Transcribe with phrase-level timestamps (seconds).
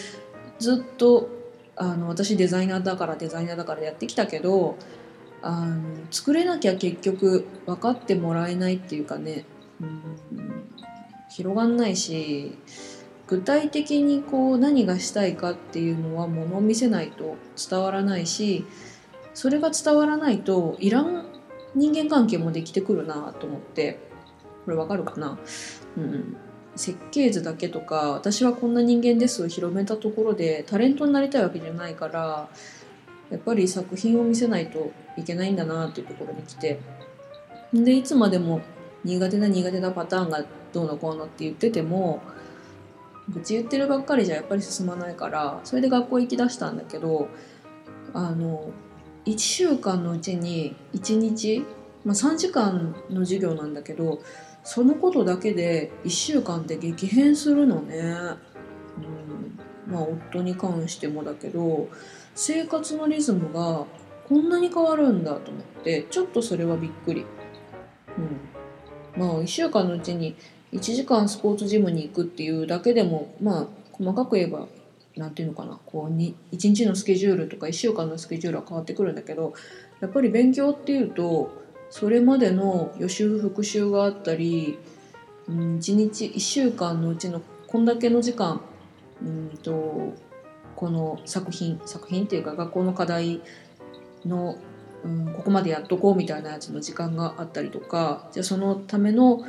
[0.58, 1.28] ずっと
[1.76, 4.76] あの私デザイナーだからデザイナーだからやってきたけど
[5.42, 9.44] あの作れなきゃ結局分かってもらえないっていうかね、
[9.80, 10.00] うん、
[11.28, 12.58] 広がんないし
[13.26, 17.36] 具体的にこう何がしたいかっていうのはものを見せないと
[17.70, 18.64] 伝わらないし
[19.34, 21.26] それが伝わらないといらん
[21.74, 24.06] 人間関係もできてくるなと思って。
[24.66, 25.38] これわかるかな、
[25.96, 26.36] うん、
[26.76, 32.48] 設計図だけとか私はこんな人間ですを広めたところでタレントになりたいわけじゃないから
[33.30, 36.78] やっぱり作品を見せないといけないんだなっていうところに来て。
[37.72, 38.60] でいつまでも
[39.04, 42.22] 苦手な苦手なパターンがどうのこうのって言ってても
[43.28, 47.28] 愚痴言ってるばっかりじゃやっぱり進まないからそれで学校行きだしたんだけど
[48.14, 48.70] あの
[49.24, 51.64] 1週間のうちに1日、
[52.04, 54.20] まあ、3時間の授業なんだけど
[54.66, 57.98] そのことだけで1週間で激変するのね。
[57.98, 61.88] うん、まあ夫に関してもだけど
[62.34, 63.86] 生活のリズムが
[64.28, 67.24] こんなに変わるんだと思ってちょっとそれはびっくり。
[68.18, 70.34] うん、まあ1週間のうちに
[70.72, 74.66] 1時間スポーツジムに行くっていうだけでもまあ細かく言えば
[75.16, 79.54] 何て言うのかなこう1日のスケジュールとか1週間のスケジュールは変わってくるんだけど
[80.00, 84.78] やっぱり勉強っていうとそれまでの予習復習があったり、
[85.48, 88.60] うん、1日1週間のうちのこんだけの時間
[89.22, 90.14] うんと
[90.74, 93.40] この作品作品っていうか学校の課題
[94.24, 94.58] の
[95.04, 99.44] うん、ここまでやっとこうみたいなやつの時間があったりとかじゃあそのための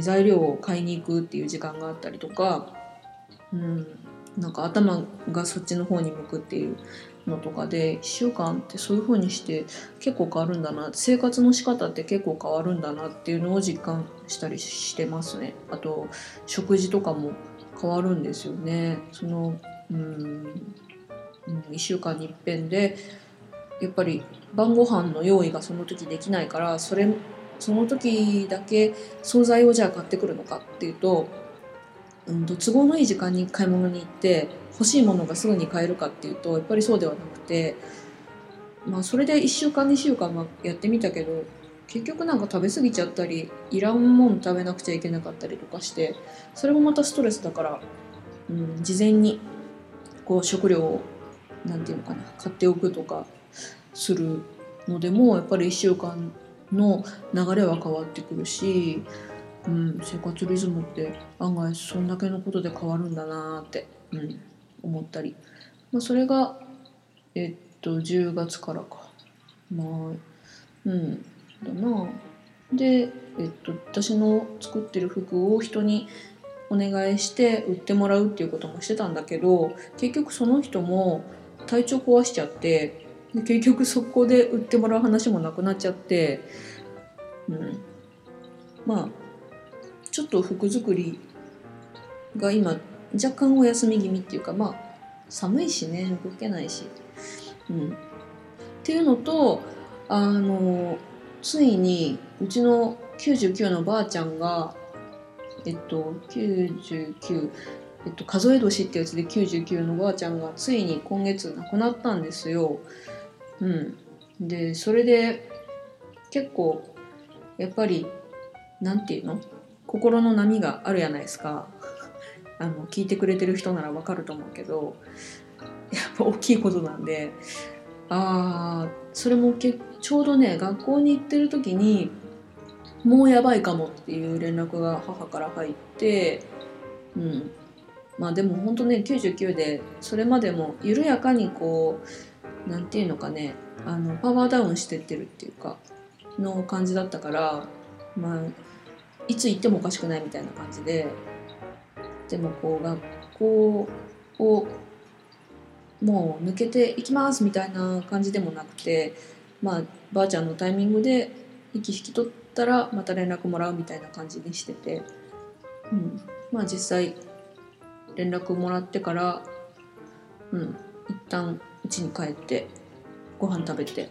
[0.00, 2.74] 材料を買いに行くっていう時間があったりとか、
[3.52, 3.86] うん、
[4.36, 6.76] なんか頭がそっちの方に向くっていう
[7.26, 9.66] のとかで1週間ってそういう風にして
[10.00, 15.54] 結構変わるんだな生活の仕方って結構変わるんだなっていうのを実感したりしてますね。
[15.70, 16.08] あと
[16.46, 17.32] 食事とかも
[17.80, 18.98] 変わるんですよね。
[19.12, 19.54] その
[19.90, 20.74] うん
[21.70, 22.96] 1週間に一遍で
[23.80, 24.22] やっぱり
[24.54, 27.08] 晩ご飯の用意がその時できないからそれ
[27.58, 31.28] その時だけ惣菜をじゃあ買ってくるのかっていうと,、
[32.30, 37.74] うん、と都合のいい時間に買い物に行って欲しいものがすぐに買えるかっていうとやっぱりそうではなくて、
[38.86, 41.44] まあ、それで1週間2週間やってみたけど
[41.86, 46.14] 結局なんか食べ過ぎちゃったりいらんもん食べなくちゃいけなかったりとかして
[46.54, 47.80] それもまたストレスだから、
[48.48, 49.40] うん、事前に
[50.24, 51.00] こう食料を
[51.66, 53.26] 何て言うのかな買っておくとか
[53.92, 54.42] する
[54.86, 56.32] のでもやっぱり1週間
[56.72, 57.04] の
[57.34, 59.02] 流れは変わってくるし、
[59.66, 64.40] うん、生活リズムって案外そんだけのことで変わるんだなって、うん、
[64.82, 65.36] 思ったり、
[65.92, 66.58] まあ、それが
[67.34, 69.08] えっと10月からか。
[69.74, 69.86] まあ
[70.86, 71.24] うん
[71.62, 72.08] だな。
[72.72, 76.08] で、えっと、私の作ってる服を人に
[76.70, 81.24] お願いして売ってもらうっていうこともしてたんだけど結局その人も
[81.66, 86.40] 体調壊しちゃってで結局そこで売ってもらう話もなくなっちゃって、
[87.48, 87.80] うん、
[88.86, 89.08] まあ
[90.20, 91.18] ちょっと服作り
[92.36, 92.76] が今
[93.14, 94.74] 若干お休み気味っていうかまあ
[95.30, 96.84] 寒いしね動けないし、
[97.70, 97.92] うん、っ
[98.82, 99.62] ていうのと
[100.10, 100.98] あの
[101.40, 104.74] ついにうちの99のばあちゃんが
[105.64, 107.50] えっと99
[108.06, 112.78] えっと、数え年ってやつで99のばあちゃんがついに今月亡くなったんですよ。
[113.60, 113.98] うん、
[114.38, 115.50] でそれで
[116.30, 116.82] 結構
[117.56, 118.06] やっぱり
[118.82, 119.40] 何て言うの？
[119.90, 121.66] 心の波があるやないですか。
[122.60, 124.94] あの聞いてくれてる人ならわかると思うけど
[125.90, 127.32] やっぱ大きいことなんで
[128.10, 132.10] ああそれもけちょうどね学校に行ってる時に
[133.02, 136.42] もうやばいかもっていう連絡が母から入って
[137.16, 137.50] うん。
[138.18, 141.98] まあでも本当ね99でそれまでも緩やかにこ
[142.66, 143.54] う何て言うのかね
[143.86, 145.78] あのパワーダウンしてってるっていうか
[146.38, 147.64] の感じだったから
[148.16, 148.69] まあ
[149.30, 151.06] いつ行ってもおかしくないみたいな感じで
[152.28, 152.98] でもこう学
[153.34, 153.88] 校
[154.38, 154.68] を
[156.02, 159.14] もう抜けていきますみたいな感じでもなくて
[159.62, 159.82] まあ
[160.12, 161.30] ばあちゃんのタイミングで
[161.74, 165.02] 息引き取ったらまた連絡もらうみたいな感じにしてて、
[165.92, 166.20] うん、
[166.52, 167.14] まあ実際
[168.16, 169.42] 連絡もらってから
[170.52, 170.76] うん。
[171.10, 172.68] 一旦家に帰って
[173.38, 174.10] ご飯食べて、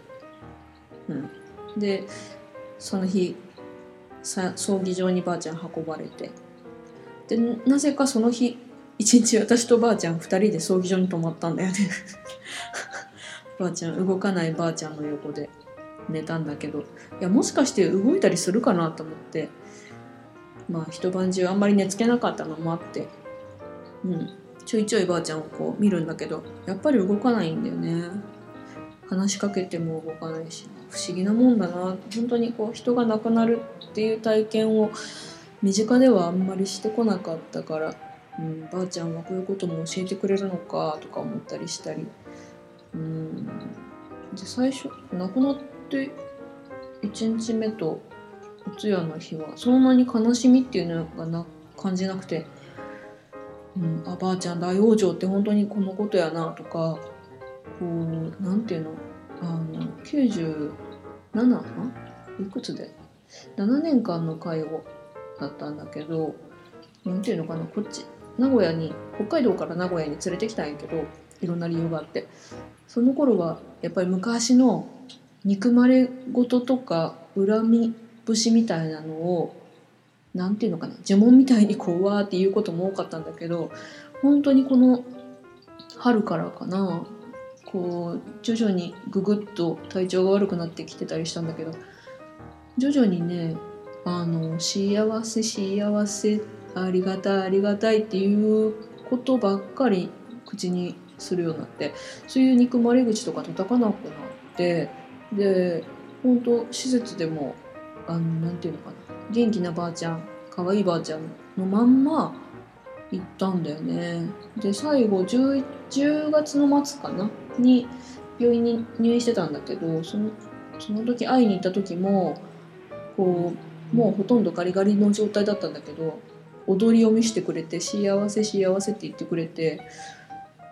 [1.08, 1.30] うん、
[1.80, 2.04] で
[2.78, 3.36] その日
[4.56, 6.32] 葬儀場にばあちゃん運ばれて。
[7.28, 8.58] でなぜかその日
[8.98, 11.78] 一日私とばあちゃん2人で葬儀場に泊まったんだよね。
[13.58, 15.50] ばあちゃん動かないばあちゃんの横で。
[16.10, 16.80] 寝たんだけど。
[16.80, 16.84] い
[17.22, 19.50] やもしかして動いたりするかなと思って。
[20.70, 23.08] まあ一晩中あんまり寝つけなかったのもあって。
[24.06, 24.30] うん。
[24.66, 28.12] ちょいちょいばあちゃんをこう見るんだけどやっぱり動かないんだよね。
[29.10, 31.98] 話しかけても動かないし不思議なもんだな。
[32.14, 34.92] 本当にこう人が亡くなるっていう体験を
[35.62, 37.96] 身近ではあんまりしてこなかったから、
[38.40, 42.06] うん、ばあちゃんはこういうことも教えてくれるのかとか思ったりしたり。
[42.94, 45.58] うんで最初亡くなっ
[45.90, 46.12] て
[47.02, 48.02] 1日目と
[48.68, 51.46] お通夜の日はそんなに悲しみっていうのがな
[51.78, 52.46] 感じなくて。
[53.78, 57.00] うん、あばあちゃん大往生って本当にこのことやなとか
[57.80, 58.92] こうなんていうの？
[59.42, 60.72] あの97
[62.42, 62.94] いくつで
[63.58, 64.84] ？7年間の介護
[65.40, 66.36] だったんだけど
[67.06, 67.66] なんていうのかな？
[67.66, 68.06] こっち
[68.38, 71.06] 名古屋に北海道から名古屋に連れてきたんやけど
[71.42, 72.28] いろんな理由があって。
[72.88, 74.88] その頃はやっぱり昔の
[75.46, 77.94] 憎まれ事とか恨み
[78.26, 79.56] 節みたいなのを
[80.34, 80.96] 何て言うのかな？
[81.06, 83.72] 呪文みたいにこうわーって言うことも多かったんだけど
[84.24, 85.04] 本当にこの
[85.98, 87.06] 春からかな
[87.72, 91.72] こう徐々にググッと体調が悪くなってきてたりしたんだけど
[92.78, 93.56] 徐々にね
[94.06, 96.42] あの幸せ幸せ
[96.76, 98.74] ありがたいありがたいっていう
[99.10, 100.10] ことばっかり
[100.46, 101.94] 口にするようになって
[102.28, 104.90] そういう憎まれ口とか叩かなくなって
[105.34, 105.84] で
[106.24, 107.56] 本当施設でも
[108.08, 108.96] あのなんていうのかな
[109.32, 111.22] 元気なばあちゃん可愛いばあちゃん
[111.58, 112.34] のまんま
[113.12, 114.24] 行ったんだよね。
[114.58, 117.30] で最後 10, 10月の末かな
[117.60, 117.88] に
[118.40, 120.32] 病院に入院してたんだけどその
[120.80, 122.42] その時会いに行った時も
[123.18, 123.54] こ
[123.94, 126.20] うもうほとんどガリガリの状態だったんだけど
[126.68, 129.82] 踊りを見せてくれて幸せ幸せって言ってくれて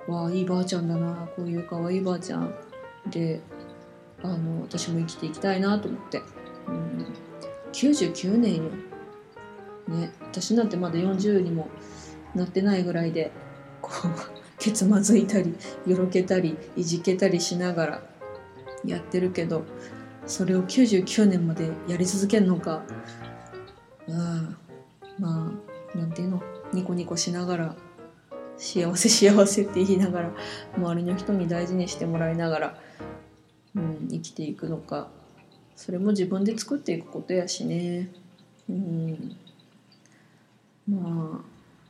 [0.07, 2.53] わあいいばあちゃんだなこういうかわいいばあちゃん。
[3.09, 3.41] で
[4.23, 6.21] あの私も生きていきたいなと思って、
[6.67, 7.13] うん、
[7.71, 8.63] 99年よ。
[9.87, 11.69] ね私なんてまだ40にも
[12.35, 13.31] なってないぐらいで
[13.81, 18.03] こうけつまずいたりよろけたりいじけたりしながら
[18.85, 19.63] やってるけど
[20.25, 22.83] それを99年までやり続けるのか。
[24.07, 24.57] うん。
[25.19, 25.51] ま
[25.95, 26.43] あなんていうの？
[26.73, 27.75] ニコニコしながら
[28.57, 30.31] 幸せ幸せって言いながら
[30.77, 32.77] 周りの人に大事にしてもらいながら、
[33.75, 35.09] うん、生きていくのか。
[35.75, 38.09] それも自分で作っていくことやしね。
[38.69, 39.37] うん、
[40.89, 41.41] ま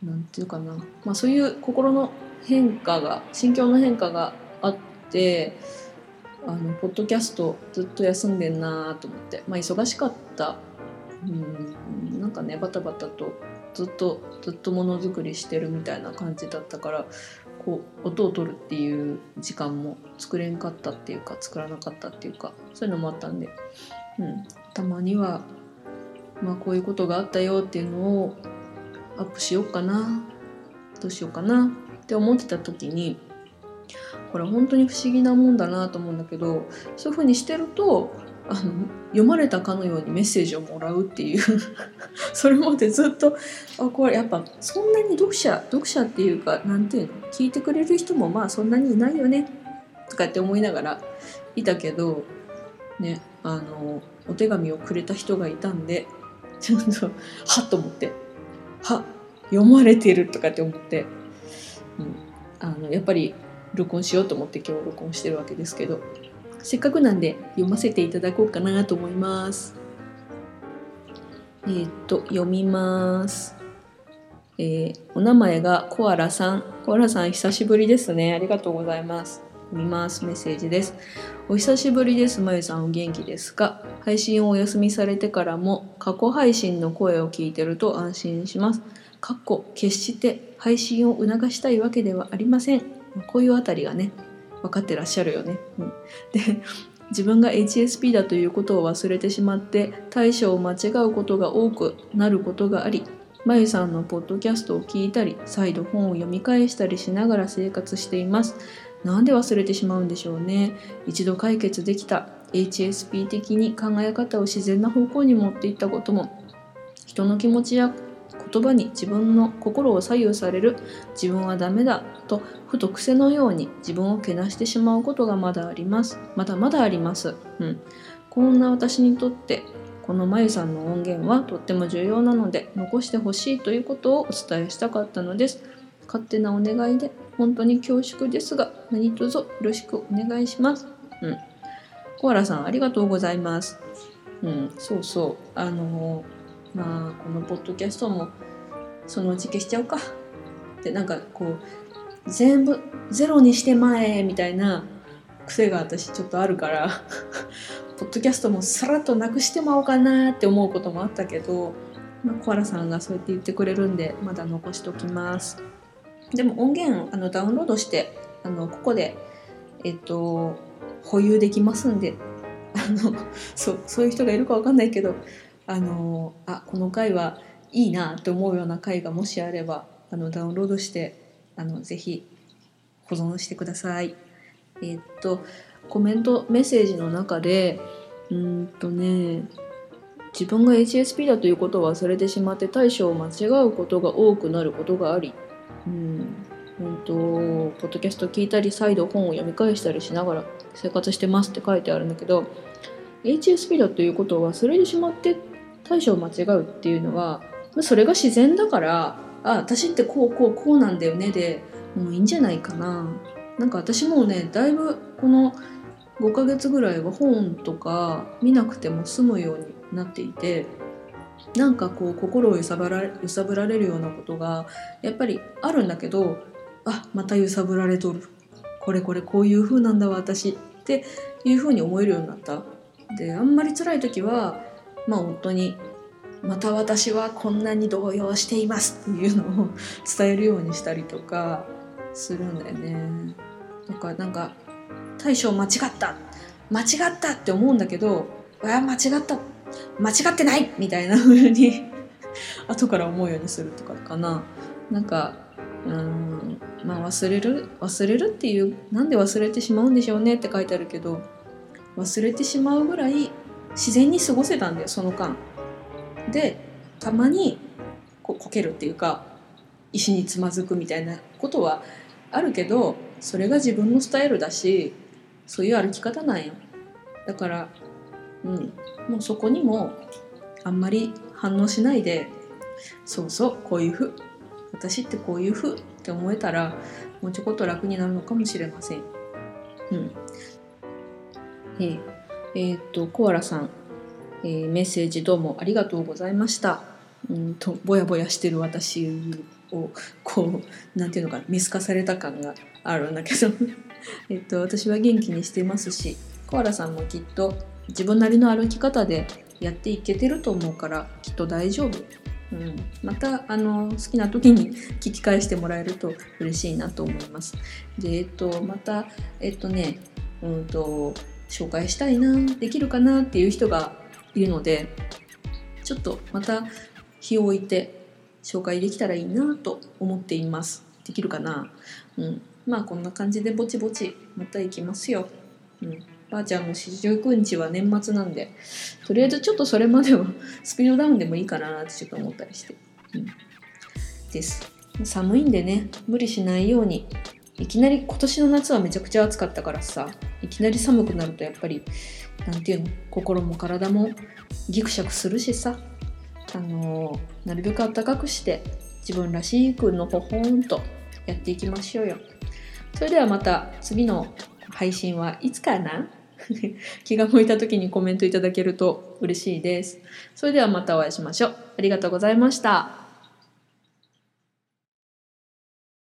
[0.04, 2.12] あなんていうかな、まあ、そういう心の
[2.46, 4.78] 変化が心境の変化があっ
[5.10, 5.58] て
[6.46, 9.44] あのポッドキャストずっと休んでんなと思って。
[9.48, 10.58] まあ忙しかった。
[11.26, 13.34] うんなんかねバタバタと
[13.74, 17.06] ずっとずっとものづくりしてるみたいな感じだったから
[17.64, 23.50] こう音を取るっていう時間も作れんかったっていうか作らなかったっていうかそういうのもあったんで、
[24.20, 25.42] うん、たまには、
[26.42, 28.38] まあ、こういうことがあったよっていうのを
[29.18, 30.24] アップしようかな。
[31.02, 31.72] どうしようかな。
[32.08, 33.18] って思ってた時に
[34.32, 38.16] これ本当に不思議なもんだなと思うんだけどそういうふうにしてると
[38.48, 38.72] あの
[39.08, 41.44] 読まれたかのようにメッセージをもらうっていう。
[42.32, 43.36] それまでずっと
[43.78, 47.14] あこれやっぱそんなに読者読者っていうかなんていうの？
[47.30, 49.50] 聞いてくれる人もまあそんなにいないよね。
[50.10, 51.02] とかって思いながら
[51.58, 52.24] いたけど
[53.02, 56.08] ねあのお手紙をくれた人がいたんで
[56.62, 57.12] ちょっとは
[57.66, 58.14] っと思って。
[58.84, 59.04] は
[59.50, 61.06] 読まれてるとかって思って、
[62.00, 62.16] うん、
[62.60, 63.34] あのやっぱり
[63.74, 66.00] 録音しようと思って今日録音してるわけですけど
[66.60, 69.76] せっかくなんで読ませていただこうかなと思います。
[71.66, 73.56] えー、っと、読みます。
[74.58, 76.64] えー、お名前がコアラさん。
[76.86, 78.34] コアラさん久しぶりですね。
[78.34, 79.44] ありがとうございます。
[79.70, 80.26] 読みます。
[80.26, 80.94] メッセージです。
[81.50, 82.40] お久しぶりです。
[82.40, 83.84] まゆさんお元気ですか？
[84.00, 88.82] 配信をお休みされてからも過去配信の声を聞いてると安心します。
[89.28, 92.82] かっこ決して配信を促したいわけではありません。
[93.28, 94.14] こういうあたりがね、
[94.62, 95.60] 分かってらっしゃるよね。
[95.78, 95.92] うん、
[96.32, 96.62] で
[97.12, 103.04] 自分が HSP だということを忘れてしまって対処を間違うことが多くなることがあり
[103.44, 108.56] まゆさんのポッドキャストを聞いたり再度本を読み返したりしながら生活しています
[109.04, 116.44] なんで忘れてしまうんでしょうね一度解決できた HSP 的に考え方を自然な方向に持っていったことも
[117.06, 117.94] 人の気持ちや
[118.52, 120.78] 言葉に自分の心を左右される
[121.22, 126.20] 自分はダメだとふと癖のように自分をけなしてしまうことがまだあります。
[126.36, 127.80] まだまだあります、うん、
[128.30, 129.64] こんな私にとって
[130.04, 135.64] このまゆさんの音源はとっても重要なので残してほしいということをお伝えしたかったのです。
[136.06, 140.88] 勝手なお願いで本当に恐縮ですが何卒よろしくお願いします。
[141.22, 141.38] うん。
[142.20, 143.80] コアラさんありがとうございます。
[144.42, 144.72] うん。
[144.78, 145.50] そうそう。
[145.56, 146.37] あのー
[146.78, 148.30] まあこのポッドキャストも
[149.08, 149.98] そのうち消しちゃうか。
[149.98, 152.80] ってなんかこう全部
[153.10, 154.84] ゼロにしてまえみたいな
[155.48, 156.90] 癖が私ちょっとあるから
[157.98, 161.74] ポッドキャストもさらっとなくしてまおうかなって思うこともあったけど、
[162.24, 165.64] まあ、コアラさんがそうやって言ってくれるんでまだ残しときます。
[166.34, 169.18] でも音源あのダウンロードしてあのここで
[169.84, 170.56] えっと
[171.04, 172.16] 保有できますんで
[172.76, 173.16] あの
[173.56, 175.16] そうそういう人がいるかわかんないけど
[175.68, 177.40] あのあこの回は
[177.72, 182.26] いいなって思うような回がもしあればあのダウンロードしてあのぜひ
[183.04, 184.16] 保存してください。
[184.82, 185.42] えー、っと
[185.90, 187.80] コメントメッセージの中で
[188.30, 189.44] うんとね
[190.34, 195.34] 自分が HSP だということを忘れてしまって対処を間違うことが多くなることがあり、
[195.86, 196.28] うん、
[196.78, 200.44] 本当ポッドキャスト聞いたり再度本を読み返したりしながら
[200.76, 202.46] 生活してますって書いてあるんだけど
[203.24, 205.36] HSP だということを忘れてしまって
[205.88, 207.42] 対処を間違うっていうのは
[207.82, 211.64] それが自然だからあ私ってこうこうこうなんだよねで
[211.96, 213.08] もういいんじゃないかな。
[213.58, 215.54] なんか私もねだいぶこの
[216.20, 219.66] 5ヶ月ぐらいは本とか見なくても済むように
[219.98, 220.66] なっていて
[221.56, 224.68] なんかこう心を揺さぶられ揺さぶられるようなことが
[225.02, 226.38] やっぱりあるんだけど
[226.86, 228.30] あまた揺さぶられとる。
[228.82, 230.54] これこれこういう風なんだわ私っ
[230.86, 231.04] て
[231.44, 232.64] いう風に思えるようになった。
[233.18, 234.62] であんまり辛い時は
[235.08, 235.78] まあ本当に
[236.44, 239.70] また私はこんなに動揺していますっていうのを
[240.18, 241.66] 伝えるようにしたりとか
[242.14, 243.36] するんだよね。
[243.88, 244.54] とかなんか
[245.18, 246.16] 対処間違った。
[246.70, 246.86] 間違
[247.16, 248.28] ったって思うんだけど
[248.64, 249.40] あ間違った。
[250.00, 251.84] 間違ってないみたいな風に
[252.68, 254.44] 後から思うようにするとかかな。
[254.92, 255.34] なんか
[255.86, 257.70] うんまあ忘れる？
[257.80, 261.22] 忘れるっていうなんで忘れてしまうんでしょうねって書いてあるけど
[261.98, 263.32] 忘れてしまうぐらい
[263.78, 265.38] 自然に過ごせたんだよその間。
[266.32, 266.58] で
[267.00, 267.60] たまに
[268.24, 269.24] ここけるっていうか
[269.94, 271.84] 石につまずくみたいなことは
[272.32, 274.94] あるけどそれが自分のスタイルだし
[275.46, 276.54] そういう歩き方なんよ。
[277.28, 277.70] だから
[278.44, 278.74] うん
[279.08, 279.92] もうそこにも
[280.64, 282.28] あんまり反応しないで
[283.06, 284.14] そうそうこういうふ
[284.74, 286.76] 私ってこういうふって思えたら
[287.22, 289.02] もうちょこっと楽になるのかもしれません。
[289.92, 290.12] うん。
[291.80, 292.00] えー、
[292.56, 293.70] えー、っとコアラさん、
[294.44, 296.82] えー、メッセージどうもありがとうございました。
[297.30, 299.10] うんとぼやぼやしてる私
[299.72, 299.90] を
[300.24, 300.62] こ
[300.96, 303.52] うなんていうのかな見透かされた感があるんだけど
[304.30, 307.54] えっと私は元気にしてますしコアラさんもきっと
[307.90, 309.28] 自分なりの歩き方で
[309.60, 311.98] やっていけてると思うからきっと大丈夫。
[312.50, 317.56] うん、またあの好きな時に 聞き返してもらえると嬉しいなと思います。
[318.00, 319.06] で、えっと、また
[319.42, 320.00] えっとね、
[320.42, 321.14] うんと
[321.50, 323.94] 紹介したいなできるかなっていう人が
[324.36, 324.94] いるので
[325.84, 326.66] ちょっとまた
[327.20, 328.06] 日を置いて
[328.44, 330.86] 紹介できたらいいなと思っています。
[331.06, 331.72] できるかな？
[332.18, 332.42] うん。
[332.66, 335.28] まあこんな感じでぼちぼちまた行きますよ。
[335.82, 336.04] うん。
[336.30, 338.52] ばあちゃんの四十九日は年末なんで、
[339.06, 340.26] とりあえずちょっとそれまでは
[340.64, 342.76] スピードダウンでもいいかなってちょっと思ったりして。
[343.14, 343.26] うん。
[344.32, 344.70] です。
[345.04, 347.08] 寒いんでね、無理しないように。
[347.58, 350.10] いきなり今年の夏はめちゃくちゃ暑かったからさ、
[350.42, 351.84] いきなり寒くなるとやっぱり、
[352.46, 354.10] なんていうの、心も体も
[354.70, 355.80] ギクシャクするしさ、
[356.56, 358.64] あのなるべく暖かくして
[359.02, 360.82] 自分らしくのほほんと
[361.26, 362.18] やっていきましょうよ。
[362.96, 364.34] それではまた次の
[364.70, 366.10] 配信はいつかな？
[367.04, 370.00] 気が向いた時にコメントいただけると嬉しいです。
[370.36, 371.56] それではまたお会いしましょう。
[371.78, 373.07] ありがとうございました。